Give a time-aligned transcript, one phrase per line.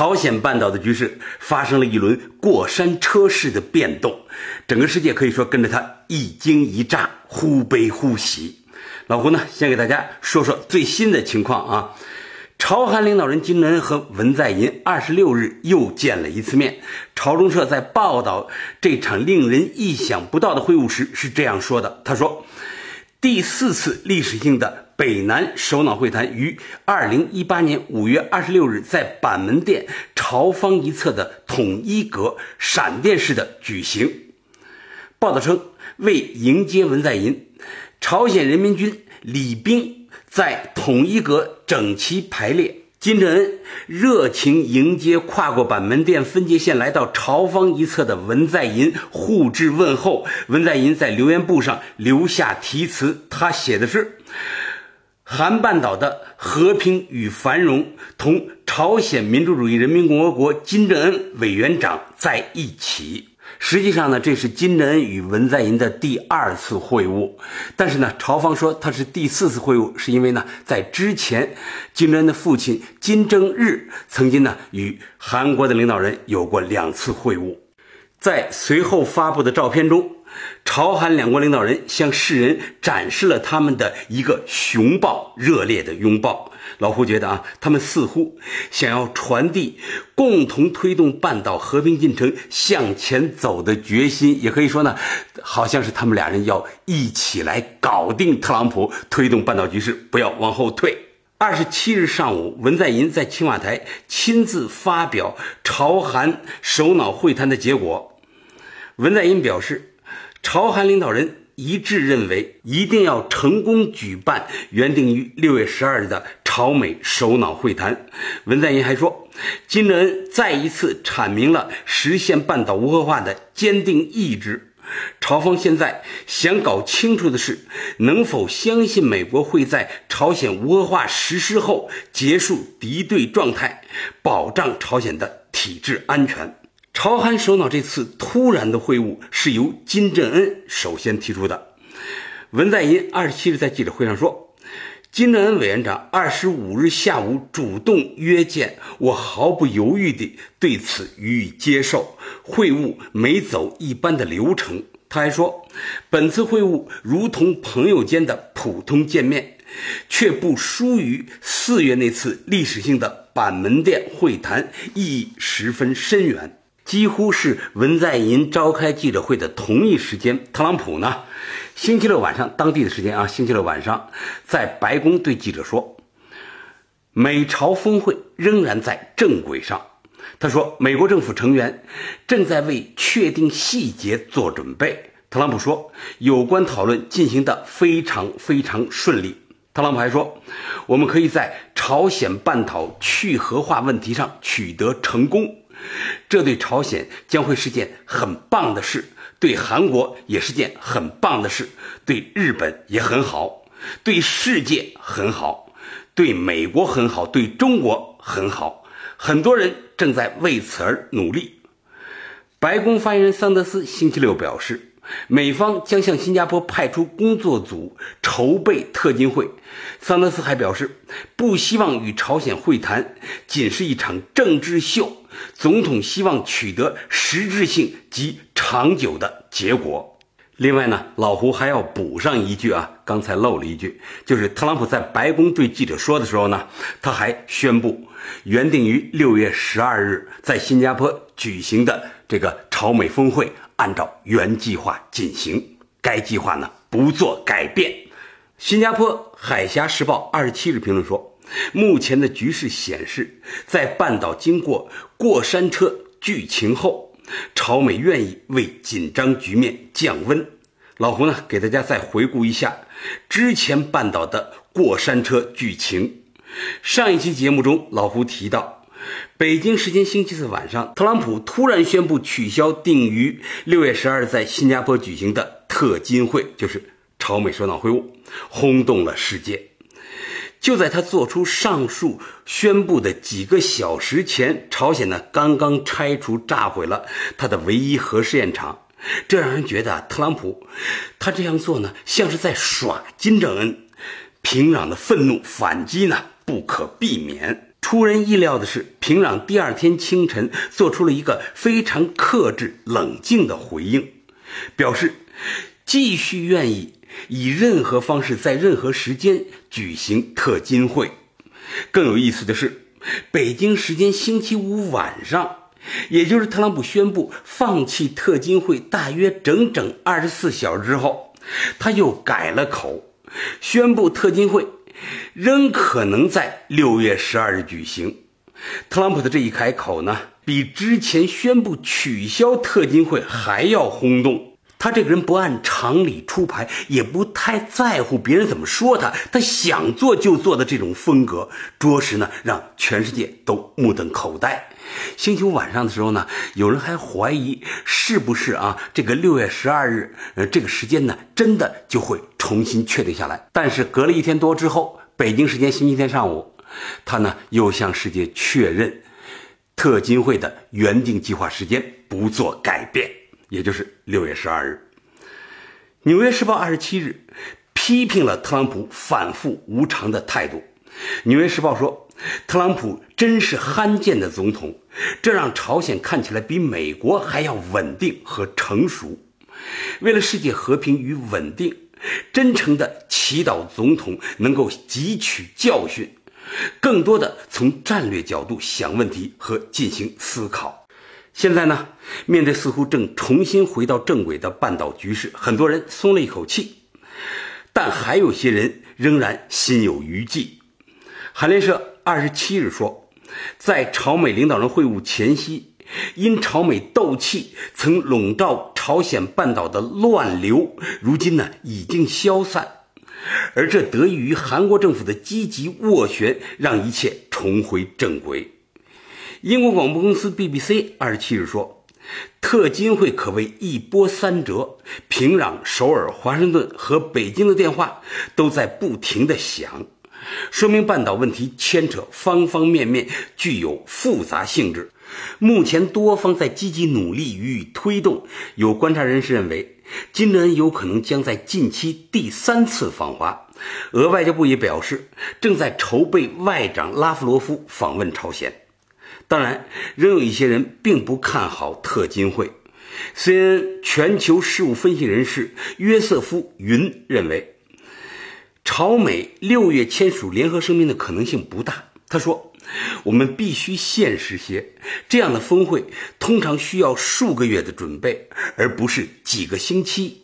[0.00, 4.18] 朝鲜半岛的局势发生了一轮过山车式的变动，
[4.66, 8.62] 整个世界可以说跟着它一惊一乍，忽悲忽喜。
[9.08, 11.94] 老胡呢，先给大家说说最新的情况啊。
[12.58, 16.78] 朝韩领导人金正恩和文在寅二十六日又见了一次面。
[17.14, 18.48] 朝中社在报道
[18.80, 22.46] 这场令人意想不到的会晤时是这样说的：“他说，
[23.20, 34.12] 第四次历史性的北南首脑会谈于二零一八年五月二十六日在板门店朝方一侧的统一阁闪电式的举行。”
[35.18, 35.58] 报道称，
[35.96, 37.46] 为迎接文在寅，
[37.98, 40.06] 朝鲜人民军礼兵。
[40.28, 50.26] 在统一阁整齐排列，金正恩热情迎接跨过板门店分界线来到朝方一侧的文在寅，互致问候。
[50.48, 54.18] 文在寅在留言簿上留下题词，他写的是
[55.32, 57.86] ：“韩半岛的和平与繁荣，
[58.18, 63.28] 同朝鲜民主主义人民共和国金正恩委员长在一起。”
[63.60, 67.30] 实际上呢，这是金正恩与文在寅的第二次会晤，
[67.76, 71.54] 但是呢，朝方说他是第四次会晤，是因为呢，在之前，
[71.94, 77.56] 金正恩的父亲金正日曾经呢与韩国的领导人有过两次会晤，
[78.18, 80.10] 在随后发布的照片中。
[80.64, 86.52] 朝韩两国领导人向世人展示了他们的一个熊抱热烈的拥抱。
[86.78, 88.38] 老胡觉得啊，他们似乎
[88.70, 89.78] 想要传递
[90.14, 94.96] 共同推动半岛和平进程向前走的决心，也可以说呢，
[95.42, 100.96] 好像是他们俩人要一起来搞定特朗普，推动半岛局势不要往后退。
[101.38, 108.20] 二十七日上午，文在寅在青瓦台亲自发表朝韩首脑会谈的结果。
[108.96, 109.89] 文在寅表示。
[110.42, 118.06] 朝韩领导人一致认为，一定要成功举办原定于六月十二日的朝美首脑会谈。
[118.44, 119.28] 文在寅还说，
[119.68, 124.72] 金正恩再一次阐明了实现半岛无核化的坚定意志。
[125.20, 127.60] 朝方现在想搞清楚的是，
[127.98, 133.82] 能否相信美国会在朝鲜无核化实施后结束敌对状态，
[134.22, 136.59] 保障朝鲜的体制安全。
[136.92, 141.68] 朝韩首脑这次突然的会晤是由金正恩首先提出的。
[142.50, 144.54] 文在寅二十七日在记者会上说，
[145.10, 152.18] 金正恩委员长二十五日下午主动约见我，毫不犹豫地对此予以接受。
[152.42, 154.82] 会晤没走一般的流程。
[155.08, 155.66] 他还说，
[156.10, 159.56] 本次会晤如同朋友间的普通见面，
[160.08, 166.59] 却不输于四月那次历史性的板门店会谈，意义十分深远。
[166.90, 171.18] 几乎是文在寅召开记者会的同一时间，特朗普呢，
[171.76, 174.10] 星期六晚上当地的时间啊，星期六晚上
[174.44, 175.96] 在白宫对记者说，
[177.12, 179.80] 美朝峰会仍然在正轨上。
[180.40, 181.84] 他说，美国政府成员
[182.26, 185.12] 正在为确定细节做准备。
[185.30, 189.36] 特朗普说，有关讨论进行的非常非常顺利。
[189.72, 190.42] 特朗普还说，
[190.86, 195.54] 我们可以在朝鲜半岛去核化问题上取得成功。
[196.28, 199.04] 这对朝鲜将会是件很棒的事，
[199.38, 201.68] 对韩国也是件很棒的事，
[202.04, 203.62] 对日本也很好，
[204.02, 205.72] 对世界很好，
[206.14, 208.84] 对美国很好，对中国很好。
[209.16, 211.60] 很多人正在为此而努力。
[212.58, 214.89] 白宫发言人桑德斯星期六表示。
[215.28, 219.48] 美方将向新加坡派出工作组筹备特金会。
[220.00, 220.98] 桑德斯还表示，
[221.36, 223.14] 不希望与朝鲜会谈
[223.46, 225.16] 仅是一场政治秀，
[225.54, 230.18] 总统希望取得实质性及长久的结果。
[230.56, 236.68] 另外呢，老胡还要补上一句啊，刚才漏了一句，就是特朗普在白宫对记者说的时候呢，
[237.00, 238.06] 他还宣布，
[238.44, 243.50] 原定于六月十二日在新加坡举行的这个朝美峰会。
[243.80, 247.90] 按照原计划进行，该计划呢不做改变。
[248.58, 251.38] 新加坡海峡时报二十七日评论说，
[251.72, 257.14] 目前的局势显示，在半岛经过过山车剧情后，
[257.54, 260.46] 朝美愿意为紧张局面降温。
[260.98, 262.76] 老胡呢，给大家再回顾一下
[263.30, 266.24] 之前半岛的过山车剧情。
[266.82, 268.79] 上一期节目中，老胡提到。
[269.36, 278.04] 北京时间星期四晚上，特朗普突然宣布取消定于六月十二日在新加坡举行的特金会，就是朝美首脑会晤，
[278.48, 279.68] 轰动了世界。
[280.60, 287.06] 就在他做出上述宣布的几个小时前，朝鲜呢刚刚拆除炸毁了
[287.38, 288.80] 他的唯一核试验场，
[289.26, 290.66] 这让人觉得特朗普
[291.18, 293.86] 他这样做呢像是在耍金正恩。
[294.42, 297.69] 平壤的愤怒反击呢不可避免。
[297.80, 304.12] 出人意料的是，平壤第二天清晨做出了一个非常克制、冷静的回应，
[304.76, 305.14] 表示
[305.84, 306.94] 继续愿意
[307.28, 311.12] 以任何方式在任何时间举行特金会。
[311.90, 312.86] 更有意思的是，
[313.30, 315.56] 北京时间星期五晚上，
[316.10, 321.34] 也就是特朗普宣布放弃特金会大约整整二十四小时之后，
[321.78, 323.04] 他又改了口，
[323.60, 324.66] 宣布特金会。
[325.32, 328.16] 仍可能在六月十二日举行。
[328.88, 334.49] 特朗普的这一开口呢，比之前宣布取消特金会还要轰动。
[334.80, 344.70] 他这个人不按常理出牌，也不太在乎别人怎么说他，他想做就做的这种风格，着实呢让全世界都目瞪口呆。
[345.18, 353.48] 星期五晚上的时候呢，有人还怀疑是不是啊这个六月十二日，呃这个时间呢真的就会重新确定下来。
[353.52, 356.54] 但是隔了一天多之后，北京时间星期天上午，
[357.04, 359.02] 他呢又向世界确认，
[359.76, 363.19] 特金会的原定计划时间不做改变。
[363.50, 364.80] 也就是六月十二日，
[366.04, 367.26] 《纽约时报》二十七日
[367.74, 370.58] 批评了特朗普反复无常的态度。
[371.24, 372.08] 《纽约时报》说，
[372.46, 374.78] 特朗普真是罕见的总统，
[375.20, 379.18] 这让朝鲜看起来比美国还要稳定和成熟。
[380.00, 381.76] 为了世界和平与稳定，
[382.32, 386.08] 真诚的祈祷总统能够汲取教训，
[386.78, 390.79] 更多的从战略角度想问题和进行思考。
[391.32, 391.88] 现在呢，
[392.26, 396.82] 面对似乎正重新回到正轨的半岛局势，很多人松了一口气，
[397.72, 400.58] 但还有些人仍然心有余悸。
[401.32, 403.08] 韩联社二十七日说，
[403.58, 405.72] 在朝美领导人会晤前夕，
[406.14, 412.68] 因朝美斗气曾笼罩朝鲜半岛的乱流，如今呢已经消散，
[413.54, 418.50] 而这得益于韩国政府的积极斡旋，让一切重回正轨。
[419.42, 421.82] 英国广播公司 BBC 二十七日说，
[422.42, 424.76] 特金会可谓一波三折，
[425.08, 428.02] 平壤、首尔、华盛顿和北京的电话
[428.36, 429.86] 都在不停的响，
[430.50, 434.90] 说明半岛问题牵扯方方面面，具有复杂性质。
[435.38, 438.26] 目前多方在积极努力予以推动。
[438.56, 439.78] 有观察人士认为，
[440.12, 443.46] 金正恩有可能将在近期第三次访华。
[443.92, 445.08] 俄外交部也表示，
[445.40, 448.59] 正在筹备外长拉夫罗夫访问朝鲜。
[449.30, 452.50] 当然，仍有一些人并不看好特金会。
[453.16, 457.54] CN 全球事务分析人士约瑟夫·云认为，
[458.64, 461.90] 朝美六月签署联合声明的可能性不大。
[462.08, 462.52] 他说
[463.06, 464.72] ：“我们必须现实些，
[465.08, 465.84] 这样的峰会
[466.18, 470.22] 通常需要数个月的准备，而不是几个星期。”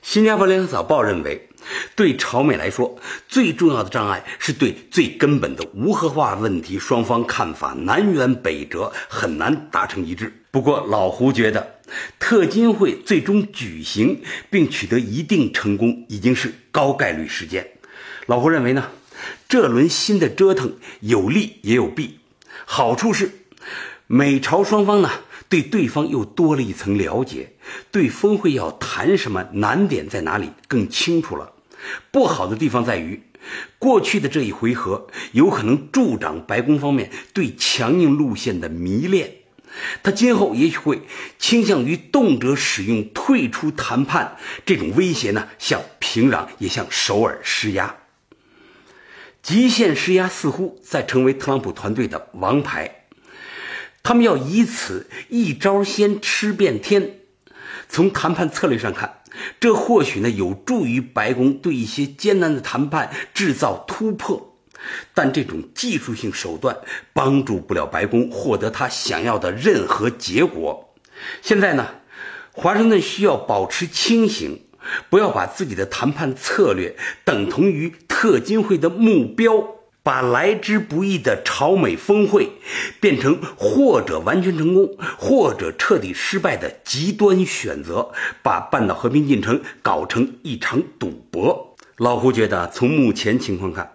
[0.00, 1.50] 新加坡联合早报认为。
[1.94, 2.98] 对朝美来说，
[3.28, 10.32] 最重要的障碍是对最根本的无核化问题，双方看法南辕北辙，很难达成一致。
[10.50, 11.80] 不过，老胡觉得，
[12.18, 17.68] 特金会最终举行并取得一定成功，已经是高概率事件。
[18.26, 18.90] 老胡认为呢，
[19.48, 22.20] 这轮新的折腾有利也有弊。
[22.64, 23.30] 好处是，
[24.06, 25.10] 美朝双方呢。
[25.48, 27.52] 对对方又多了一层了解，
[27.92, 31.52] 对峰会要谈什么、难点在哪里更清楚了。
[32.10, 33.22] 不好的地方在于，
[33.78, 39.34] 过去的这一回合有可能助长白宫方面对强硬路线的迷恋，
[40.02, 41.02] 他今后也许会
[41.38, 47.96] 倾向于动辄使用退出谈判这种威胁呢，向平壤也向首尔施压。
[49.42, 53.06] 极限施压似乎在成为特朗普团队的王牌。
[54.02, 57.20] 他们要以此一招先吃遍天。
[57.88, 59.15] 从谈判策略上看，
[59.60, 64.56] 这或许呢有助于白宫对一些艰难的谈判制造突破，
[65.14, 66.76] 但这种技术性手段
[67.12, 70.94] 帮助不了白宫获得他想要的任何结果。
[71.42, 71.86] 现在呢，
[72.52, 74.60] 华盛顿需要保持清醒，
[75.08, 79.75] 不要把自己的谈判策略等同于特金会的目标。
[80.06, 82.52] 把来之不易的朝美峰会
[83.00, 91.74] 变成或者完全成功，或者彻底失败的极端选择，把半岛和平进程搞成一场赌博。
[91.96, 93.94] 老胡觉得，从目前情况看，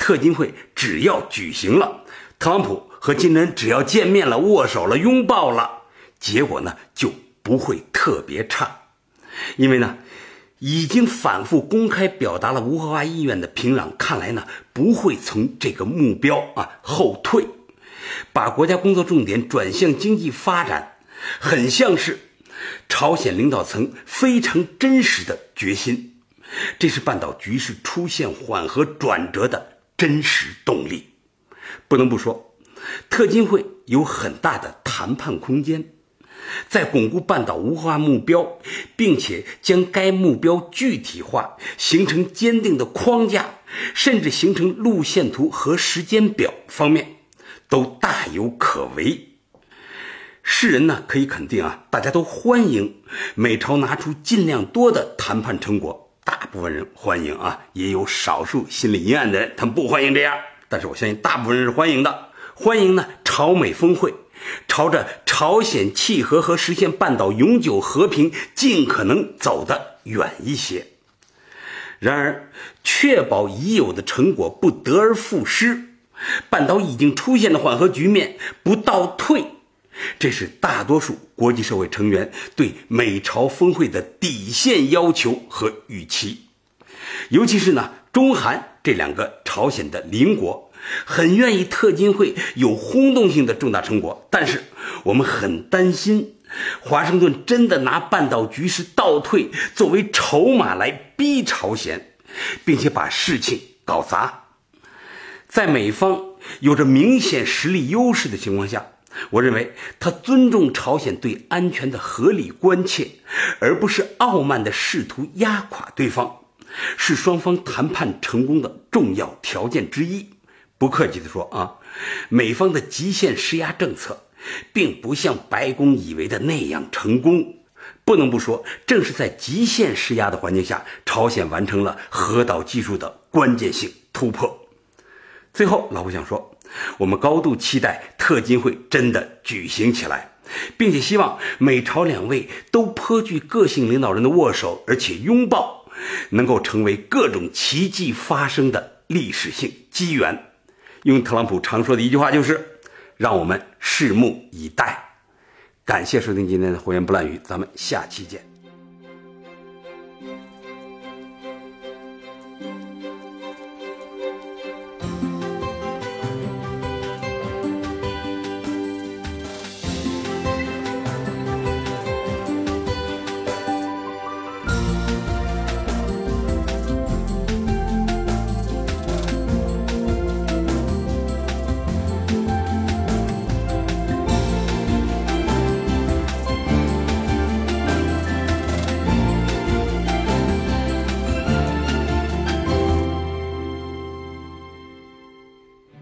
[0.00, 2.02] 特金会只要举行了，
[2.40, 5.82] 特朗普和金正恩只要见面了、握手了、拥抱了，
[6.18, 7.12] 结果呢就
[7.44, 8.78] 不会特别差，
[9.56, 9.96] 因为呢。
[10.64, 17.48] 已经反复公开表达了无核化意愿的平壤，看来呢不会从这个目标啊后退，
[18.32, 20.98] 把国家工作重点转向经济发展，
[21.40, 22.20] 很像是
[22.88, 26.14] 朝鲜领导层非常真实的决心。
[26.78, 31.08] 这是半岛局势出现缓和转折的真实动力。
[31.88, 32.54] 不能不说，
[33.10, 35.92] 特金会有很大的谈判空间。
[36.68, 38.58] 在巩固半岛无核化目标，
[38.96, 43.46] 并且将该目标具体化，形成坚定的框架，
[43.94, 47.16] 甚至形成路线图和时间表方面，
[47.68, 49.28] 都大有可为。
[50.42, 52.96] 世人呢可以肯定啊，大家都欢迎
[53.36, 60.36] 美朝拿出尽量多的谈判成果，大部分人欢迎啊，也有少数心里阴暗的人，他们不欢迎这样。
[60.68, 64.12] 但是我相信大部分人是欢迎的，欢迎呢朝美峰会。
[64.68, 70.86] 朝着朝鲜契合和实现半岛永久和平尽可能走得远一些。
[71.98, 72.50] 然而，
[72.82, 75.82] 确保已有的成果不得而复失，
[76.50, 79.44] 半岛已经出现的缓和局面不倒退，
[80.18, 86.46] 这是大多数国际社会成员对美朝峰会的底线要求和预期。
[87.28, 90.71] 尤其是呢，中韩这两个朝鲜的邻国。
[91.04, 94.64] 很愿意特金会有轰动性的重大成果，但是
[95.04, 96.34] 我们很担心，
[96.80, 102.14] 华盛顿真的拿半岛局势倒退作为筹码来逼朝鲜，
[102.64, 104.44] 并且把事情搞砸。
[105.48, 106.20] 在美方
[106.60, 108.86] 有着明显实力优势的情况下，
[109.30, 113.08] 我认为他尊重朝鲜对安全的合理关切，
[113.60, 116.38] 而不是傲慢的试图压垮对方，
[116.96, 120.30] 是双方谈判成功的重要条件之一。
[120.82, 121.78] 不客气地说啊，
[122.28, 124.24] 美方的极限施压政策，
[124.72, 127.54] 并不像白宫以为的那样成功。
[128.04, 134.66] 不能不说，正是在极限施压的环境下，朝鲜完成了核导技术的关键性突破。
[135.54, 136.58] 最后，老胡想说，
[136.98, 140.32] 我们高度期待特金会真的举行起来，
[140.76, 145.86] 并且希望美朝两位都颇具个性领导人的握手，而且拥抱，
[146.30, 150.48] 能够成为各种奇迹发生的历史性机缘。
[151.04, 152.78] 用特朗普常说的一句话就是
[153.16, 155.02] ：“让我们拭目以待。”
[155.84, 158.51] 感谢收听今天的《胡言不乱语》，咱们下期见。